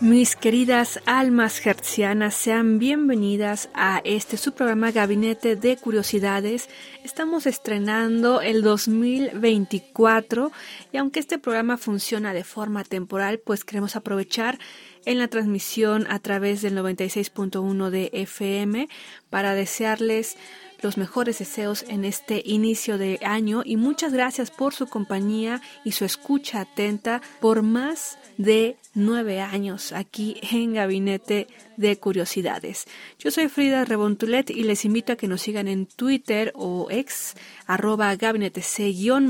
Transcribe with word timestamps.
Mis 0.00 0.36
queridas 0.36 1.00
almas 1.06 1.66
hercianas, 1.66 2.32
sean 2.36 2.78
bienvenidas 2.78 3.68
a 3.74 4.00
este 4.04 4.36
su 4.36 4.52
programa 4.52 4.92
Gabinete 4.92 5.56
de 5.56 5.76
Curiosidades. 5.76 6.68
Estamos 7.02 7.46
estrenando 7.46 8.40
el 8.40 8.62
2024 8.62 10.52
y 10.92 10.98
aunque 10.98 11.18
este 11.18 11.40
programa 11.40 11.78
funciona 11.78 12.32
de 12.32 12.44
forma 12.44 12.84
temporal, 12.84 13.40
pues 13.40 13.64
queremos 13.64 13.96
aprovechar 13.96 14.60
en 15.04 15.18
la 15.18 15.26
transmisión 15.26 16.06
a 16.08 16.20
través 16.20 16.62
del 16.62 16.78
96.1 16.78 17.90
de 17.90 18.10
FM 18.12 18.88
para 19.30 19.54
desearles 19.54 20.36
los 20.80 20.96
mejores 20.96 21.38
deseos 21.38 21.84
en 21.88 22.04
este 22.04 22.42
inicio 22.44 22.98
de 22.98 23.18
año 23.22 23.62
y 23.64 23.76
muchas 23.76 24.12
gracias 24.12 24.50
por 24.50 24.74
su 24.74 24.86
compañía 24.86 25.60
y 25.84 25.92
su 25.92 26.04
escucha 26.04 26.60
atenta 26.60 27.20
por 27.40 27.62
más 27.62 28.18
de 28.36 28.76
nueve 28.94 29.40
años 29.40 29.92
aquí 29.92 30.40
en 30.50 30.74
Gabinete 30.74 31.46
de 31.76 31.98
Curiosidades. 31.98 32.86
Yo 33.18 33.30
soy 33.30 33.48
Frida 33.48 33.84
Rebontulet 33.84 34.50
y 34.50 34.64
les 34.64 34.84
invito 34.84 35.12
a 35.12 35.16
que 35.16 35.28
nos 35.28 35.42
sigan 35.42 35.68
en 35.68 35.86
Twitter 35.86 36.52
o 36.54 36.88
ex 36.90 37.34
arroba 37.66 38.14
gabinete 38.16 38.62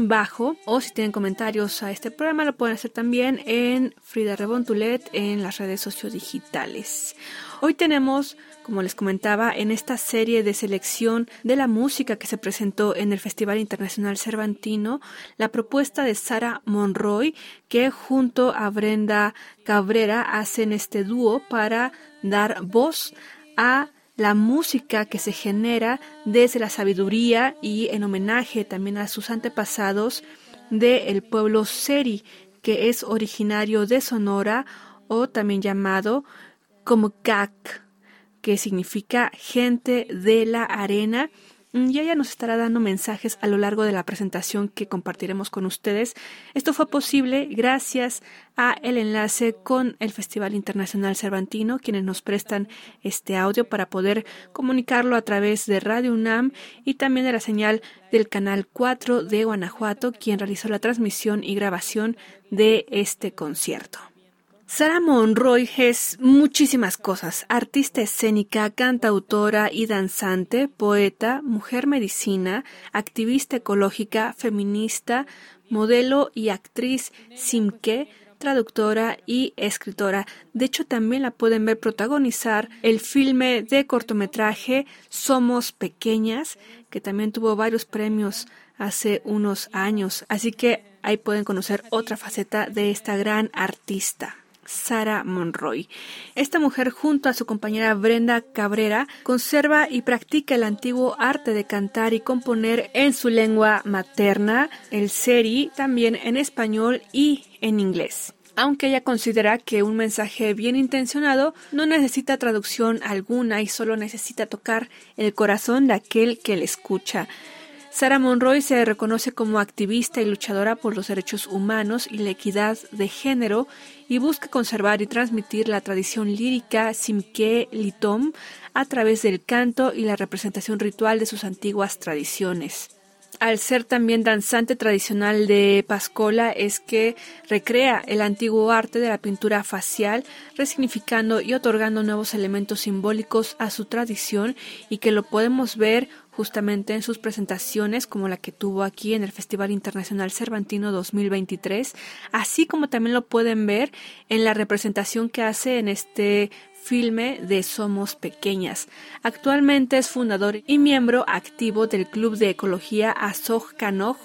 bajo 0.01 0.57
o 0.65 0.81
si 0.81 0.93
tienen 0.93 1.13
comentarios 1.13 1.83
a 1.83 1.91
este 1.91 2.11
programa 2.11 2.45
lo 2.45 2.57
pueden 2.57 2.75
hacer 2.75 2.91
también 2.91 3.41
en 3.47 3.95
Frida 4.03 4.37
Rebontulet 4.37 5.09
en 5.13 5.43
las 5.43 5.59
redes 5.59 5.81
sociodigitales. 5.81 7.17
Hoy 7.61 7.75
tenemos 7.75 8.37
como 8.69 8.83
les 8.83 8.95
comentaba, 8.95 9.51
en 9.57 9.71
esta 9.71 9.97
serie 9.97 10.43
de 10.43 10.53
selección 10.53 11.27
de 11.43 11.57
la 11.57 11.67
música 11.67 12.17
que 12.17 12.27
se 12.27 12.37
presentó 12.37 12.95
en 12.95 13.15
el 13.15 13.19
Festival 13.19 13.59
Internacional 13.59 14.19
Cervantino, 14.19 15.01
la 15.39 15.49
propuesta 15.49 16.05
de 16.05 16.15
Sara 16.15 16.61
Monroy, 16.67 17.35
que 17.69 17.91
junto 17.91 18.53
a 18.55 18.69
Brenda 18.69 19.35
Cabrera 19.65 20.21
hacen 20.21 20.75
este 20.75 21.03
dúo 21.03 21.41
para 21.49 21.93
dar 22.23 22.61
voz 22.63 23.15
a 23.57 23.89
la 24.17 24.35
música 24.35 25.07
que 25.07 25.19
se 25.19 25.33
genera 25.33 25.99
desde 26.27 26.61
la 26.61 26.69
sabiduría 26.69 27.57
y 27.63 27.89
en 27.89 28.05
homenaje 28.05 28.67
también 28.67 28.99
a 28.99 29.09
sus 29.09 29.31
antepasados 29.31 30.25
del 30.69 31.23
pueblo 31.23 31.65
Seri, 31.65 32.23
que 32.61 32.91
es 32.91 33.03
originario 33.03 33.87
de 33.87 34.03
Sonora 34.03 34.67
o 35.07 35.31
también 35.31 35.63
llamado 35.63 36.27
como 36.89 37.11
CAC 37.21 37.83
que 38.41 38.57
significa 38.57 39.31
gente 39.35 40.07
de 40.11 40.47
la 40.47 40.65
arena. 40.65 41.31
Y 41.75 41.99
ella 41.99 42.15
nos 42.15 42.31
estará 42.31 42.57
dando 42.57 42.81
mensajes 42.81 43.39
a 43.43 43.47
lo 43.47 43.59
largo 43.59 43.83
de 43.83 43.93
la 43.93 44.07
presentación 44.07 44.71
que 44.71 44.89
compartiremos 44.89 45.51
con 45.51 45.67
ustedes. 45.67 46.15
Esto 46.55 46.73
fue 46.73 46.89
posible 46.89 47.47
gracias 47.51 48.23
a 48.57 48.75
el 48.83 48.97
enlace 48.97 49.53
con 49.53 49.99
el 50.01 50.13
Festival 50.13 50.55
Internacional 50.55 51.15
Cervantino, 51.15 51.79
quienes 51.79 52.05
nos 52.05 52.23
prestan 52.23 52.69
este 53.03 53.37
audio 53.37 53.69
para 53.69 53.91
poder 53.91 54.25
comunicarlo 54.55 55.15
a 55.15 55.21
través 55.21 55.67
de 55.67 55.81
Radio 55.81 56.15
UNAM 56.15 56.53
y 56.87 56.95
también 56.95 57.27
de 57.27 57.33
la 57.33 57.41
señal 57.41 57.83
del 58.11 58.31
canal 58.31 58.67
4 58.67 59.25
de 59.25 59.45
Guanajuato, 59.45 60.13
quien 60.13 60.39
realizó 60.39 60.69
la 60.69 60.79
transmisión 60.79 61.45
y 61.45 61.55
grabación 61.55 62.17
de 62.51 62.87
este 62.89 63.35
concierto. 63.35 64.08
Sara 64.71 65.01
Monroy 65.01 65.69
es 65.79 66.19
muchísimas 66.21 66.99
cosas, 66.99 67.47
artista 67.49 68.03
escénica, 68.03 68.69
cantautora 68.69 69.71
y 69.73 69.87
danzante, 69.87 70.69
poeta, 70.69 71.41
mujer 71.43 71.87
medicina, 71.87 72.67
activista 72.93 73.57
ecológica, 73.57 74.35
feminista, 74.37 75.27
modelo 75.71 76.31
y 76.35 76.51
actriz 76.51 77.13
simque, 77.35 78.11
traductora 78.37 79.17
y 79.25 79.55
escritora. 79.57 80.27
De 80.53 80.67
hecho, 80.67 80.85
también 80.85 81.23
la 81.23 81.31
pueden 81.31 81.65
ver 81.65 81.81
protagonizar 81.81 82.69
el 82.83 83.01
filme 83.01 83.63
de 83.63 83.87
cortometraje 83.87 84.87
Somos 85.09 85.73
Pequeñas, 85.73 86.59
que 86.91 87.01
también 87.01 87.33
tuvo 87.33 87.57
varios 87.57 87.87
premios 87.87 88.47
hace 88.77 89.23
unos 89.25 89.71
años. 89.73 90.27
Así 90.29 90.53
que 90.53 90.85
ahí 91.01 91.17
pueden 91.17 91.45
conocer 91.45 91.85
otra 91.89 92.19
faceta 92.19 92.67
de 92.67 92.91
esta 92.91 93.17
gran 93.17 93.51
artista. 93.55 94.37
Sara 94.69 95.25
Monroy. 95.25 95.89
Esta 96.35 96.59
mujer, 96.59 96.91
junto 96.91 97.29
a 97.29 97.35
su 97.35 97.47
compañera 97.47 97.95
Brenda 97.95 98.43
Cabrera, 98.43 99.09
conserva 99.23 99.89
y 99.91 100.03
practica 100.03 100.55
el 100.55 100.63
antiguo 100.63 101.17
arte 101.19 101.55
de 101.55 101.65
cantar 101.65 102.13
y 102.13 102.21
componer 102.21 102.91
en 102.95 103.13
su 103.15 103.31
lengua 103.31 103.83
materna, 103.85 104.71
el 104.91 105.11
seri, 105.11 105.71
también 105.75 106.15
en 106.15 106.37
español 106.37 107.03
y 107.13 107.45
en 107.61 107.81
inglés 107.81 108.35
aunque 108.59 108.89
ella 108.89 109.03
considera 109.03 109.59
que 109.59 109.85
un 109.85 109.95
mensaje 109.95 110.53
bien 110.53 110.75
intencionado 110.75 111.55
no 111.71 111.87
necesita 111.87 112.39
traducción 112.39 112.99
alguna 113.05 113.63
y 113.63 113.69
solo 113.69 113.97
necesita 113.97 114.47
tocar 114.47 114.89
el 115.17 115.33
corazón 115.33 115.87
de 115.87 115.95
aquel 115.95 116.41
que 116.41 116.57
le 116.57 116.65
escucha. 116.65 117.29
Sarah 117.99 118.21
Monroy 118.21 118.63
se 118.63 118.85
reconoce 118.85 119.33
como 119.33 119.59
activista 119.59 120.21
y 120.21 120.25
luchadora 120.25 120.77
por 120.77 120.95
los 120.95 121.09
derechos 121.09 121.49
humanos 121.49 122.07
y 122.09 122.19
la 122.19 122.31
equidad 122.31 122.79
de 122.93 123.09
género 123.09 123.67
y 124.09 124.19
busca 124.19 124.47
conservar 124.47 125.03
y 125.03 125.09
transmitir 125.09 125.67
la 125.67 125.81
tradición 125.81 126.29
lírica 126.33 126.95
Simke 126.95 127.69
Litom 127.73 128.31
a 128.73 128.85
través 128.85 129.23
del 129.23 129.43
canto 129.43 129.93
y 129.93 130.03
la 130.03 130.15
representación 130.15 130.79
ritual 130.79 131.19
de 131.19 131.27
sus 131.27 131.43
antiguas 131.43 131.99
tradiciones. 131.99 132.91
Al 133.41 133.59
ser 133.59 133.85
también 133.85 134.25
danzante 134.25 134.75
tradicional 134.75 135.47
de 135.47 135.85
Pascola 135.87 136.51
es 136.51 136.81
que 136.81 137.15
recrea 137.49 138.03
el 138.07 138.21
antiguo 138.21 138.73
arte 138.73 138.99
de 138.99 139.09
la 139.09 139.19
pintura 139.19 139.63
facial, 139.63 140.25
resignificando 140.57 141.41
y 141.41 141.55
otorgando 141.55 142.03
nuevos 142.03 142.35
elementos 142.35 142.81
simbólicos 142.81 143.55
a 143.61 143.71
su 143.71 143.85
tradición 143.85 144.57
y 144.89 144.99
que 144.99 145.13
lo 145.13 145.23
podemos 145.23 145.77
ver 145.77 146.09
justamente 146.39 146.95
en 146.95 147.03
sus 147.03 147.19
presentaciones 147.19 148.07
como 148.07 148.29
la 148.29 148.37
que 148.37 148.53
tuvo 148.53 148.85
aquí 148.85 149.15
en 149.15 149.25
el 149.25 149.33
Festival 149.33 149.73
Internacional 149.73 150.31
Cervantino 150.31 150.93
2023, 150.93 151.97
así 152.31 152.65
como 152.65 152.89
también 152.89 153.13
lo 153.13 153.27
pueden 153.27 153.67
ver 153.67 153.91
en 154.29 154.45
la 154.45 154.55
representación 154.55 155.31
que 155.31 155.43
hace 155.43 155.81
en 155.81 155.89
este 155.89 156.53
filme 156.81 157.41
de 157.43 157.65
Somos 157.65 158.15
Pequeñas. 158.15 158.87
Actualmente 159.25 159.99
es 159.99 160.11
fundador 160.11 160.63
y 160.65 160.79
miembro 160.79 161.25
activo 161.27 161.89
del 161.89 162.07
Club 162.07 162.37
de 162.37 162.51
Ecología 162.51 163.11
Azog 163.11 163.75
Kanoj, 163.75 164.19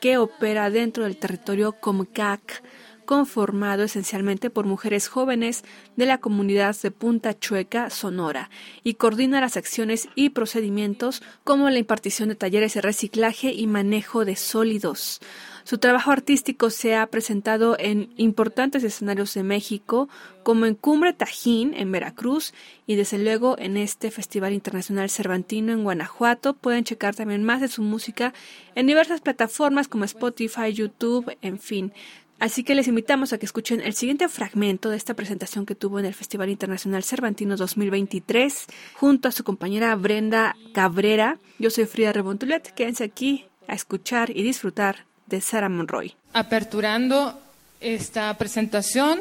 que 0.00 0.16
opera 0.16 0.70
dentro 0.70 1.04
del 1.04 1.18
territorio 1.18 1.72
Comcac 1.72 2.62
conformado 3.08 3.84
esencialmente 3.84 4.50
por 4.50 4.66
mujeres 4.66 5.08
jóvenes 5.08 5.64
de 5.96 6.04
la 6.04 6.18
comunidad 6.18 6.76
de 6.82 6.90
Punta 6.90 7.38
Chueca, 7.38 7.88
Sonora, 7.88 8.50
y 8.84 8.94
coordina 8.94 9.40
las 9.40 9.56
acciones 9.56 10.10
y 10.14 10.28
procedimientos 10.28 11.22
como 11.42 11.70
la 11.70 11.78
impartición 11.78 12.28
de 12.28 12.34
talleres 12.34 12.74
de 12.74 12.82
reciclaje 12.82 13.50
y 13.50 13.66
manejo 13.66 14.26
de 14.26 14.36
sólidos. 14.36 15.20
Su 15.64 15.78
trabajo 15.78 16.10
artístico 16.10 16.68
se 16.68 16.96
ha 16.96 17.06
presentado 17.06 17.76
en 17.78 18.12
importantes 18.18 18.84
escenarios 18.84 19.32
de 19.32 19.42
México, 19.42 20.10
como 20.42 20.66
en 20.66 20.74
Cumbre 20.74 21.14
Tajín 21.14 21.72
en 21.72 21.90
Veracruz 21.90 22.52
y 22.86 22.96
desde 22.96 23.18
luego 23.18 23.56
en 23.58 23.78
este 23.78 24.10
Festival 24.10 24.52
Internacional 24.52 25.08
Cervantino 25.08 25.72
en 25.72 25.82
Guanajuato. 25.82 26.52
Pueden 26.52 26.84
checar 26.84 27.14
también 27.14 27.42
más 27.42 27.62
de 27.62 27.68
su 27.68 27.80
música 27.80 28.34
en 28.74 28.86
diversas 28.86 29.22
plataformas 29.22 29.88
como 29.88 30.04
Spotify, 30.04 30.74
YouTube, 30.74 31.34
en 31.40 31.58
fin. 31.58 31.94
Así 32.38 32.62
que 32.62 32.76
les 32.76 32.86
invitamos 32.86 33.32
a 33.32 33.38
que 33.38 33.46
escuchen 33.46 33.80
el 33.80 33.94
siguiente 33.94 34.28
fragmento 34.28 34.90
de 34.90 34.96
esta 34.96 35.14
presentación 35.14 35.66
que 35.66 35.74
tuvo 35.74 35.98
en 35.98 36.04
el 36.04 36.14
Festival 36.14 36.50
Internacional 36.50 37.02
Cervantino 37.02 37.56
2023 37.56 38.66
junto 38.94 39.26
a 39.26 39.32
su 39.32 39.42
compañera 39.42 39.94
Brenda 39.96 40.54
Cabrera. 40.72 41.38
Yo 41.58 41.70
soy 41.70 41.86
Frida 41.86 42.12
Rebontulet. 42.12 42.72
Quédense 42.74 43.02
aquí 43.02 43.46
a 43.66 43.74
escuchar 43.74 44.30
y 44.30 44.44
disfrutar 44.44 45.04
de 45.26 45.40
Sara 45.40 45.68
Monroy. 45.68 46.14
Aperturando 46.32 47.40
esta 47.80 48.32
presentación 48.38 49.20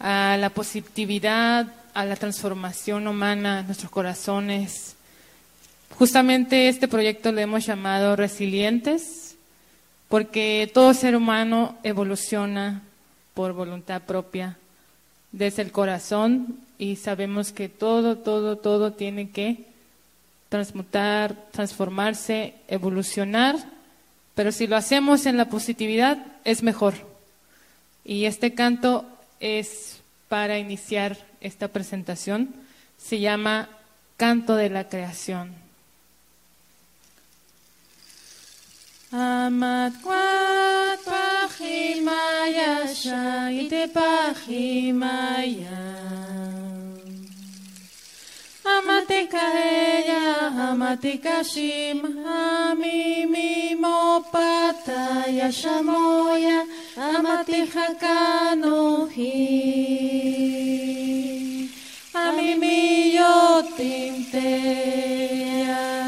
a 0.00 0.36
la 0.38 0.50
positividad, 0.50 1.72
a 1.94 2.04
la 2.04 2.16
transformación 2.16 3.06
humana 3.06 3.62
nuestros 3.62 3.92
corazones. 3.92 4.96
Justamente 5.96 6.68
este 6.68 6.88
proyecto 6.88 7.30
lo 7.30 7.40
hemos 7.40 7.64
llamado 7.64 8.16
Resilientes 8.16 9.27
porque 10.08 10.70
todo 10.72 10.94
ser 10.94 11.14
humano 11.14 11.76
evoluciona 11.82 12.82
por 13.34 13.52
voluntad 13.52 14.02
propia, 14.02 14.56
desde 15.32 15.62
el 15.62 15.72
corazón 15.72 16.58
y 16.78 16.96
sabemos 16.96 17.52
que 17.52 17.68
todo, 17.68 18.16
todo, 18.16 18.56
todo 18.56 18.92
tiene 18.92 19.30
que 19.30 19.66
transmutar, 20.48 21.36
transformarse, 21.52 22.54
evolucionar, 22.68 23.56
pero 24.34 24.52
si 24.52 24.66
lo 24.66 24.76
hacemos 24.76 25.26
en 25.26 25.36
la 25.36 25.48
positividad 25.50 26.24
es 26.44 26.62
mejor. 26.62 26.94
Y 28.04 28.24
este 28.24 28.54
canto 28.54 29.04
es 29.40 30.00
para 30.28 30.58
iniciar 30.58 31.18
esta 31.40 31.68
presentación, 31.68 32.54
se 32.96 33.20
llama 33.20 33.68
Canto 34.16 34.56
de 34.56 34.70
la 34.70 34.88
Creación. 34.88 35.67
Amatquat 39.10 41.00
pachimaya 41.08 42.84
shaite 42.92 43.88
pachimaya 43.88 45.80
Amatika 48.68 49.40
eya 49.64 50.52
amatika 50.68 51.40
shim 51.42 52.04
amimimo 52.04 54.20
pataya 54.30 55.48
shamoya 55.50 56.66
amatiha 57.00 57.96
kanohi 57.96 59.32
amimiyotim 62.12 64.14
teya. 64.30 66.07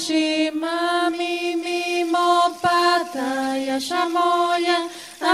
shima, 0.00 1.10
mimi 1.10 2.04
mo 2.04 2.56
pataya 2.62 3.76
shamoya. 3.80 4.88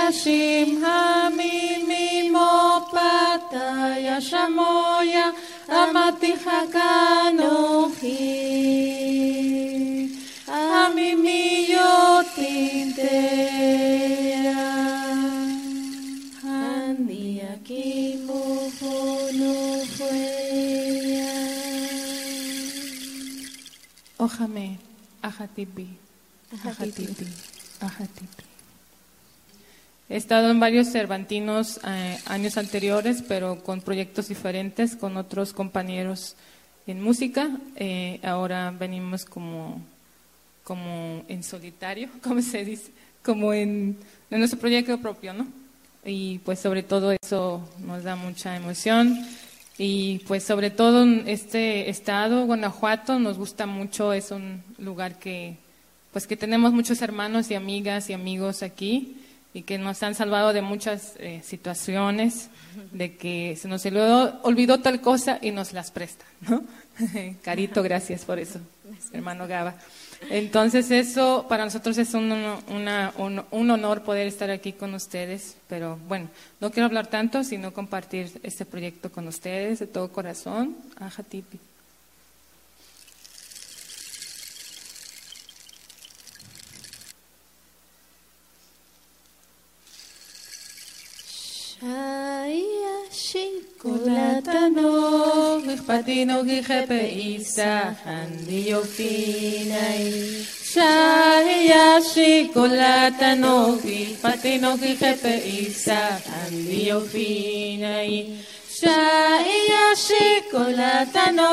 amatika 0.00 0.12
shim, 0.12 0.80
hamimi 0.82 2.30
mo 2.30 2.80
pataya 2.92 4.20
shamoya, 4.20 5.32
amatiha 5.68 6.66
kanohi, 6.72 8.18
amimi 10.48 11.70
yo 11.70 12.22
tintea, 12.34 13.04
handi 16.42 17.40
aquí 17.52 18.16
no 18.26 19.84
fuea. 19.84 21.34
Ojame, 24.18 24.78
ajatipi. 25.22 25.86
Ajatipi. 26.64 27.26
Ajatipi. 27.80 28.49
He 30.10 30.16
estado 30.16 30.50
en 30.50 30.58
varios 30.58 30.88
Cervantinos 30.88 31.78
eh, 31.86 32.18
años 32.26 32.56
anteriores, 32.56 33.22
pero 33.28 33.62
con 33.62 33.80
proyectos 33.80 34.26
diferentes, 34.26 34.96
con 34.96 35.16
otros 35.16 35.52
compañeros 35.52 36.34
en 36.88 37.00
música. 37.00 37.48
Eh, 37.76 38.18
ahora 38.24 38.72
venimos 38.76 39.24
como, 39.24 39.80
como 40.64 41.22
en 41.28 41.44
solitario, 41.44 42.08
como 42.24 42.42
se 42.42 42.64
dice, 42.64 42.90
como 43.22 43.52
en, 43.52 43.96
en 44.32 44.38
nuestro 44.40 44.58
proyecto 44.58 44.98
propio, 44.98 45.32
¿no? 45.32 45.46
Y 46.04 46.38
pues 46.38 46.58
sobre 46.58 46.82
todo 46.82 47.12
eso 47.12 47.62
nos 47.78 48.02
da 48.02 48.16
mucha 48.16 48.56
emoción. 48.56 49.16
Y 49.78 50.18
pues 50.26 50.42
sobre 50.42 50.72
todo 50.72 51.04
este 51.26 51.88
estado, 51.88 52.46
Guanajuato, 52.46 53.20
nos 53.20 53.38
gusta 53.38 53.66
mucho, 53.66 54.12
es 54.12 54.32
un 54.32 54.60
lugar 54.76 55.20
que 55.20 55.56
pues 56.12 56.26
que 56.26 56.36
tenemos 56.36 56.72
muchos 56.72 57.00
hermanos 57.00 57.48
y 57.52 57.54
amigas 57.54 58.10
y 58.10 58.12
amigos 58.12 58.64
aquí 58.64 59.19
y 59.52 59.62
que 59.62 59.78
nos 59.78 60.02
han 60.02 60.14
salvado 60.14 60.52
de 60.52 60.62
muchas 60.62 61.14
eh, 61.18 61.40
situaciones, 61.44 62.50
de 62.92 63.16
que 63.16 63.56
se 63.56 63.66
nos 63.66 63.84
olvidó, 63.84 64.40
olvidó, 64.42 64.80
tal 64.80 65.00
cosa 65.00 65.38
y 65.42 65.50
nos 65.50 65.72
las 65.72 65.90
presta, 65.90 66.24
¿no? 66.48 66.62
Carito, 67.42 67.82
gracias 67.82 68.24
por 68.24 68.38
eso, 68.38 68.60
hermano 69.12 69.48
Gaba. 69.48 69.74
Entonces 70.28 70.90
eso 70.90 71.46
para 71.48 71.64
nosotros 71.64 71.96
es 71.98 72.14
un, 72.14 72.30
una, 72.68 73.12
un, 73.16 73.42
un, 73.50 73.70
honor 73.70 74.02
poder 74.02 74.26
estar 74.26 74.50
aquí 74.50 74.72
con 74.72 74.94
ustedes, 74.94 75.56
pero 75.66 75.98
bueno, 76.06 76.28
no 76.60 76.70
quiero 76.70 76.86
hablar 76.86 77.06
tanto, 77.06 77.42
sino 77.42 77.72
compartir 77.72 78.38
este 78.42 78.66
proyecto 78.66 79.10
con 79.10 79.26
ustedes 79.26 79.78
de 79.78 79.86
todo 79.86 80.12
corazón. 80.12 80.76
Aja 80.96 81.22
Kulatano, 93.80 95.62
Gijpatino, 95.64 96.44
Gijepe, 96.44 97.00
Isahan, 97.08 98.28
Diofinai. 98.44 100.12
Shayashi, 100.70 102.52
Kulatano, 102.52 103.80
Gijpatino, 103.80 104.76
Gijepe, 104.76 105.40
Isahan, 105.40 106.52
Diofinai. 106.68 108.36
Shayashi, 108.68 110.26
Kulatano, 110.52 111.50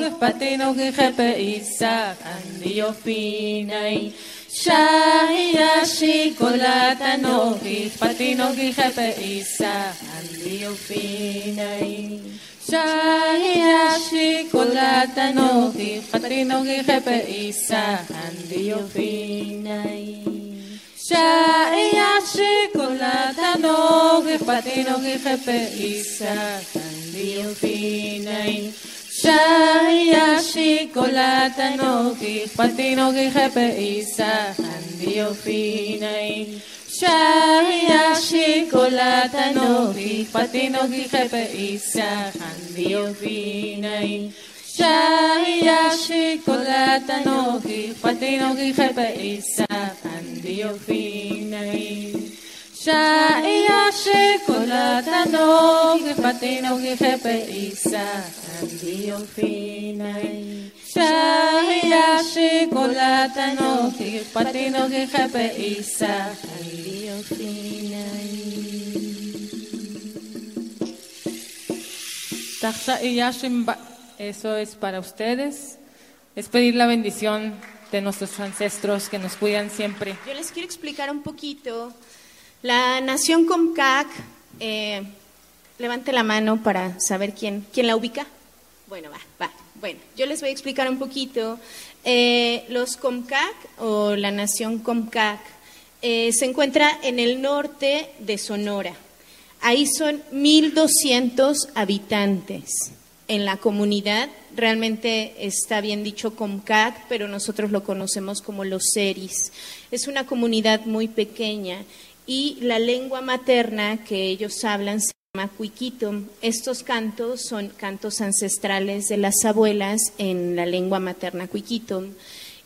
Gijpatino, 0.00 0.72
Gijepe, 0.72 1.28
Isahan, 1.36 2.44
Diofinai. 2.64 4.12
Shayashi, 4.48 5.47
השיקולת 5.88 7.00
אנוכי, 7.14 7.88
פתינוגי 7.90 8.74
חפאיסה, 8.74 9.90
אנדיופינאי. 10.18 12.18
Shahia 12.68 13.96
shikolata 14.06 15.26
nohi, 15.32 15.90
fatinogi 16.10 16.78
hepe 16.88 17.16
isa, 17.46 17.84
andiofinai. 18.24 20.04
Shahia 21.06 22.10
shikolata 22.32 23.50
nohi, 23.64 24.34
fatinogi 24.46 25.14
hepe 25.24 25.58
isa, 25.92 26.36
andiofinai. 26.84 28.56
Shaya 29.18 30.38
shikolata 30.38 31.74
noki, 31.76 32.46
patino 32.56 33.10
ki 33.10 33.30
jepe 33.34 33.66
isa, 33.98 34.54
handio 34.54 35.34
finai. 35.34 36.62
Shaya 36.86 38.14
shikolata 38.14 39.50
noki, 39.56 40.24
patino 40.30 40.86
ki 40.86 41.08
jepe 41.10 41.42
isa, 41.66 42.30
handio 42.38 43.12
finai. 43.18 44.30
Shaya 44.76 45.90
shikolata 46.02 47.18
noki, 47.26 48.00
patino 48.00 48.54
ki 48.54 48.72
jepe 48.72 49.08
isa, 49.34 49.66
handio 50.04 50.78
finai. 50.78 52.17
Shahiyashi 52.88 54.46
kolata 54.46 55.28
nogi, 55.28 56.14
fatinogi 56.14 56.96
jepe 56.96 57.34
isa, 57.68 58.06
candio 58.40 59.18
finai. 59.34 60.72
Shahiyashi 60.92 62.70
kolata 62.72 63.52
nogi, 63.60 64.24
fatinogi 64.32 65.04
jepe 65.04 65.44
isa, 65.68 66.32
candio 66.40 67.16
finai. 67.28 68.32
Taxa 72.62 73.02
y 73.02 73.16
Yashimba. 73.16 73.76
Eso 74.18 74.56
es 74.56 74.76
para 74.76 74.98
ustedes. 74.98 75.78
Es 76.34 76.48
pedir 76.48 76.74
la 76.74 76.86
bendición 76.86 77.52
de 77.92 78.00
nuestros 78.00 78.40
ancestros 78.40 79.10
que 79.10 79.18
nos 79.18 79.36
cuidan 79.36 79.68
siempre. 79.68 80.16
Yo 80.26 80.32
les 80.32 80.50
quiero 80.52 80.66
explicar 80.66 81.10
un 81.10 81.22
poquito. 81.22 81.92
La 82.62 83.00
nación 83.00 83.46
Comcac, 83.46 84.08
eh, 84.58 85.02
levante 85.78 86.12
la 86.12 86.24
mano 86.24 86.60
para 86.60 86.98
saber 86.98 87.32
quién, 87.32 87.64
quién 87.72 87.86
la 87.86 87.94
ubica. 87.94 88.26
Bueno, 88.88 89.10
va, 89.10 89.20
va. 89.40 89.52
Bueno, 89.80 90.00
yo 90.16 90.26
les 90.26 90.40
voy 90.40 90.48
a 90.48 90.52
explicar 90.52 90.90
un 90.90 90.98
poquito. 90.98 91.60
Eh, 92.02 92.64
los 92.68 92.96
Comcac 92.96 93.54
o 93.78 94.16
la 94.16 94.32
nación 94.32 94.80
Comcac 94.80 95.38
eh, 96.02 96.32
se 96.32 96.46
encuentra 96.46 96.98
en 97.04 97.20
el 97.20 97.40
norte 97.40 98.10
de 98.18 98.38
Sonora. 98.38 98.94
Ahí 99.60 99.86
son 99.86 100.20
1.200 100.32 101.68
habitantes 101.76 102.92
en 103.28 103.44
la 103.44 103.58
comunidad. 103.58 104.30
Realmente 104.56 105.34
está 105.46 105.80
bien 105.80 106.02
dicho 106.02 106.34
Comcac, 106.34 107.06
pero 107.08 107.28
nosotros 107.28 107.70
lo 107.70 107.84
conocemos 107.84 108.42
como 108.42 108.64
los 108.64 108.82
Seris. 108.92 109.52
Es 109.92 110.08
una 110.08 110.26
comunidad 110.26 110.86
muy 110.86 111.06
pequeña 111.06 111.84
y 112.28 112.58
la 112.60 112.78
lengua 112.78 113.22
materna 113.22 114.04
que 114.04 114.28
ellos 114.28 114.62
hablan 114.62 115.00
se 115.00 115.12
llama 115.34 115.48
Cuiquito. 115.48 116.12
Estos 116.42 116.82
cantos 116.82 117.40
son 117.40 117.70
cantos 117.70 118.20
ancestrales 118.20 119.08
de 119.08 119.16
las 119.16 119.46
abuelas 119.46 120.12
en 120.18 120.54
la 120.54 120.66
lengua 120.66 121.00
materna 121.00 121.48
Cuiquito 121.48 122.04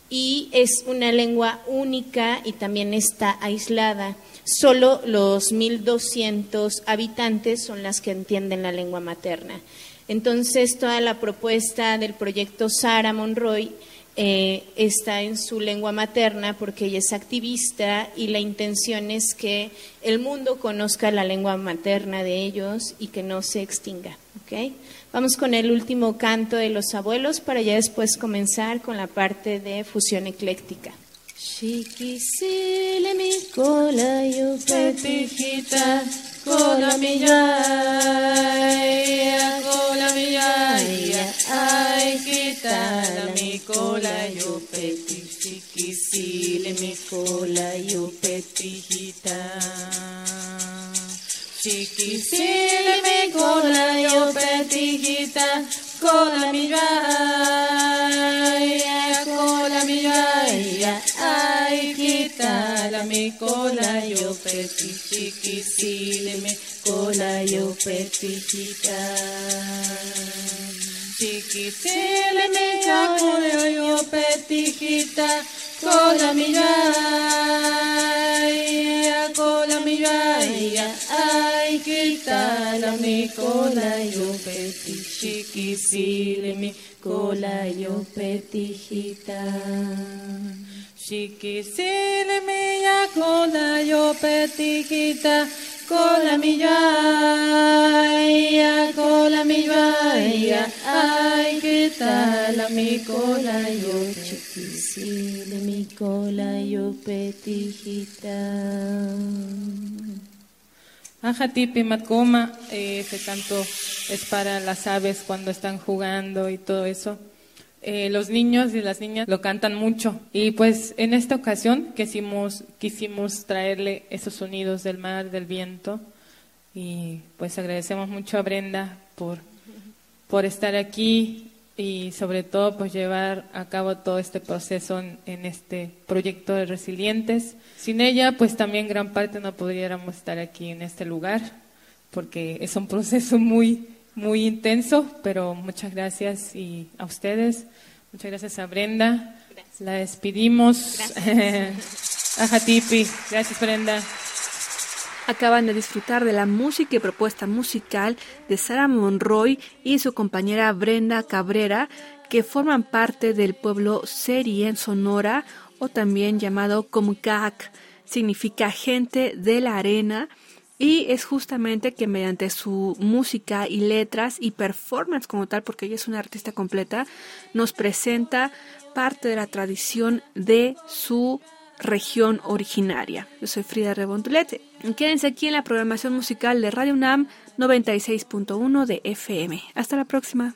y 0.09 0.49
es 0.51 0.83
una 0.85 1.13
lengua 1.13 1.61
única 1.65 2.41
y 2.43 2.51
también 2.51 2.93
está 2.93 3.37
aislada. 3.39 4.17
Solo 4.43 5.01
los 5.05 5.53
1.200 5.53 6.83
habitantes 6.85 7.63
son 7.63 7.83
las 7.83 8.01
que 8.01 8.11
entienden 8.11 8.63
la 8.63 8.73
lengua 8.73 8.99
materna. 8.99 9.61
Entonces, 10.09 10.77
toda 10.77 10.99
la 10.99 11.21
propuesta 11.21 11.97
del 11.97 12.13
proyecto 12.13 12.67
Sara 12.69 13.13
Monroy 13.13 13.71
eh, 14.15 14.63
está 14.75 15.21
en 15.21 15.37
su 15.37 15.59
lengua 15.59 15.91
materna 15.91 16.55
porque 16.57 16.85
ella 16.85 16.99
es 16.99 17.13
activista 17.13 18.09
y 18.15 18.27
la 18.27 18.39
intención 18.39 19.09
es 19.09 19.33
que 19.33 19.71
el 20.01 20.19
mundo 20.19 20.59
conozca 20.59 21.09
la 21.11 21.23
lengua 21.23 21.57
materna 21.57 22.23
de 22.23 22.43
ellos 22.43 22.95
y 22.99 23.07
que 23.07 23.23
no 23.23 23.41
se 23.41 23.61
extinga. 23.61 24.17
Vamos 25.11 25.35
con 25.35 25.55
el 25.55 25.71
último 25.71 26.17
canto 26.17 26.57
de 26.57 26.69
los 26.69 26.93
abuelos 26.93 27.39
para 27.39 27.61
ya 27.61 27.73
después 27.73 28.17
comenzar 28.17 28.81
con 28.81 28.97
la 28.97 29.07
parte 29.07 29.59
de 29.59 29.83
fusión 29.83 30.27
ecléctica. 30.27 30.91
Chiquisile 31.35 33.13
mi 33.15 33.31
cola 33.53 34.21
yo 34.21 34.55
petijita, 34.65 36.03
cola 36.43 36.95
mi 36.97 37.17
ya, 37.17 37.39
cola 39.65 40.13
mi 40.13 40.31
ya, 40.31 41.33
ay 41.49 42.19
quita 42.23 43.03
mi 43.33 43.59
cola 43.65 44.27
yo 44.27 44.61
peti, 44.71 45.27
chiquisile 45.41 46.73
mi 46.79 46.95
cola 47.09 47.73
yo 47.77 48.11
petijita. 48.21 49.39
Chiquisile 51.61 53.01
mi 53.01 53.31
cola 53.31 53.99
yo 53.99 54.31
petijita, 54.33 55.65
quita 63.23 63.29
mi 63.29 63.31
cola 63.37 64.03
yo 64.05 64.33
petijita, 64.43 65.07
chiquisile 65.09 66.33
mi 66.41 66.57
cola 66.83 67.41
yo 67.41 67.75
petijita. 67.83 68.99
Chiquisile 71.17 72.47
mi 72.49 72.83
cola 75.79 76.33
mi 76.33 76.51
ya, 76.51 76.71
cola 79.33 79.79
mi 79.79 80.01
ya, 80.01 80.89
ay 81.09 81.79
quita 81.79 82.77
mi 82.99 83.29
cola 83.29 84.03
yo 84.03 84.35
peti, 84.43 84.95
chiquisile 85.19 86.55
mi 86.55 86.73
cola 86.99 87.65
yo 87.67 88.05
petijita. 88.13 89.43
Chiquisile 91.03 92.39
mi 92.47 92.79
ya 92.81 93.09
cola 93.13 93.81
yo 93.81 94.15
petijita, 94.21 95.49
cola 95.85 96.37
mi 96.37 96.57
ya, 96.57 96.71
cola 98.95 99.43
mi 99.43 99.67
ya, 99.67 100.65
ay 100.87 101.59
quita 101.59 102.53
mi 102.69 103.03
cola 103.03 103.67
yo 103.67 104.13
chiquisile 104.15 105.59
mi 105.67 105.85
cola 105.93 106.61
yo 106.61 106.95
petijita. 107.03 108.39
Ajatipi 111.21 111.83
Matcoma, 111.83 112.57
ese 112.71 113.19
canto 113.25 113.59
es 113.59 114.23
para 114.29 114.61
las 114.61 114.87
aves 114.87 115.21
cuando 115.27 115.51
están 115.51 115.79
jugando 115.79 116.49
y 116.49 116.57
todo 116.57 116.85
eso. 116.85 117.19
Eh, 117.85 118.09
los 118.09 118.29
niños 118.29 118.73
y 118.73 118.81
las 118.81 119.01
niñas 119.01 119.27
lo 119.27 119.41
cantan 119.41 119.75
mucho. 119.75 120.19
Y 120.31 120.51
pues 120.51 120.93
en 120.97 121.13
esta 121.13 121.35
ocasión 121.35 121.93
quisimos, 121.95 122.63
quisimos 122.79 123.45
traerle 123.45 124.03
esos 124.09 124.33
sonidos 124.33 124.83
del 124.83 124.97
mar, 124.97 125.29
del 125.31 125.45
viento. 125.45 125.99
Y 126.73 127.19
pues 127.37 127.59
agradecemos 127.59 128.07
mucho 128.07 128.37
a 128.37 128.41
Brenda 128.41 128.97
por, 129.15 129.39
por 130.27 130.45
estar 130.45 130.75
aquí 130.75 131.51
y 131.75 132.11
sobre 132.11 132.43
todo 132.43 132.77
pues 132.77 132.93
llevar 132.93 133.49
a 133.53 133.65
cabo 133.65 133.97
todo 133.97 134.19
este 134.19 134.39
proceso 134.39 134.99
en, 134.99 135.45
este 135.45 135.89
proyecto 136.07 136.53
de 136.53 136.65
resilientes. 136.65 137.55
Sin 137.77 137.99
ella 137.99 138.33
pues 138.37 138.55
también 138.55 138.87
gran 138.87 139.11
parte 139.11 139.39
no 139.39 139.53
pudiéramos 139.53 140.15
estar 140.15 140.39
aquí 140.39 140.69
en 140.69 140.81
este 140.81 141.05
lugar 141.05 141.41
porque 142.11 142.59
es 142.61 142.75
un 142.75 142.87
proceso 142.87 143.39
muy 143.39 143.87
muy 144.15 144.45
intenso, 144.45 145.05
pero 145.23 145.55
muchas 145.55 145.93
gracias 145.93 146.55
y 146.55 146.89
a 146.97 147.05
ustedes, 147.05 147.65
muchas 148.11 148.31
gracias 148.31 148.59
a 148.59 148.67
Brenda. 148.67 149.39
Gracias. 149.49 149.81
La 149.81 149.93
despedimos. 149.93 150.97
Gracias. 150.97 152.37
a 152.39 152.47
Jatipi, 152.47 153.07
gracias 153.31 153.59
Brenda. 153.59 154.01
Acaban 155.25 155.65
de 155.65 155.73
disfrutar 155.73 156.25
de 156.25 156.33
la 156.33 156.45
música 156.45 156.97
y 156.97 156.99
propuesta 156.99 157.47
musical 157.47 158.17
de 158.49 158.57
Sara 158.57 158.89
Monroy 158.89 159.57
y 159.83 159.99
su 159.99 160.13
compañera 160.13 160.73
Brenda 160.73 161.23
Cabrera, 161.23 161.87
que 162.29 162.43
forman 162.43 162.83
parte 162.83 163.33
del 163.33 163.53
pueblo 163.53 164.05
Seri 164.05 164.65
en 164.65 164.75
Sonora, 164.75 165.45
o 165.79 165.87
también 165.87 166.39
llamado 166.39 166.89
Comcac, 166.89 167.71
significa 168.05 168.69
gente 168.69 169.33
de 169.35 169.61
la 169.61 169.77
arena, 169.77 170.29
y 170.77 171.05
es 171.09 171.25
justamente 171.25 171.93
que 171.93 172.07
mediante 172.07 172.49
su 172.49 172.95
música 172.99 173.67
y 173.67 173.81
letras 173.81 174.37
y 174.39 174.51
performance 174.51 175.27
como 175.27 175.47
tal, 175.47 175.63
porque 175.63 175.85
ella 175.85 175.95
es 175.95 176.07
una 176.07 176.19
artista 176.19 176.51
completa, 176.51 177.05
nos 177.53 177.73
presenta 177.73 178.51
parte 178.93 179.27
de 179.27 179.35
la 179.35 179.47
tradición 179.47 180.21
de 180.35 180.75
su 180.87 181.41
región 181.79 182.41
originaria. 182.43 183.27
Yo 183.41 183.47
soy 183.47 183.63
Frida 183.63 183.93
Rebondulete. 183.93 184.61
Quédense 184.95 185.27
aquí 185.27 185.47
en 185.47 185.53
la 185.53 185.63
programación 185.63 186.13
musical 186.13 186.61
de 186.61 186.71
Radio 186.71 186.93
UNAM 186.93 187.27
96.1 187.57 188.85
de 188.85 189.01
FM. 189.03 189.61
Hasta 189.75 189.95
la 189.95 190.05
próxima. 190.05 190.55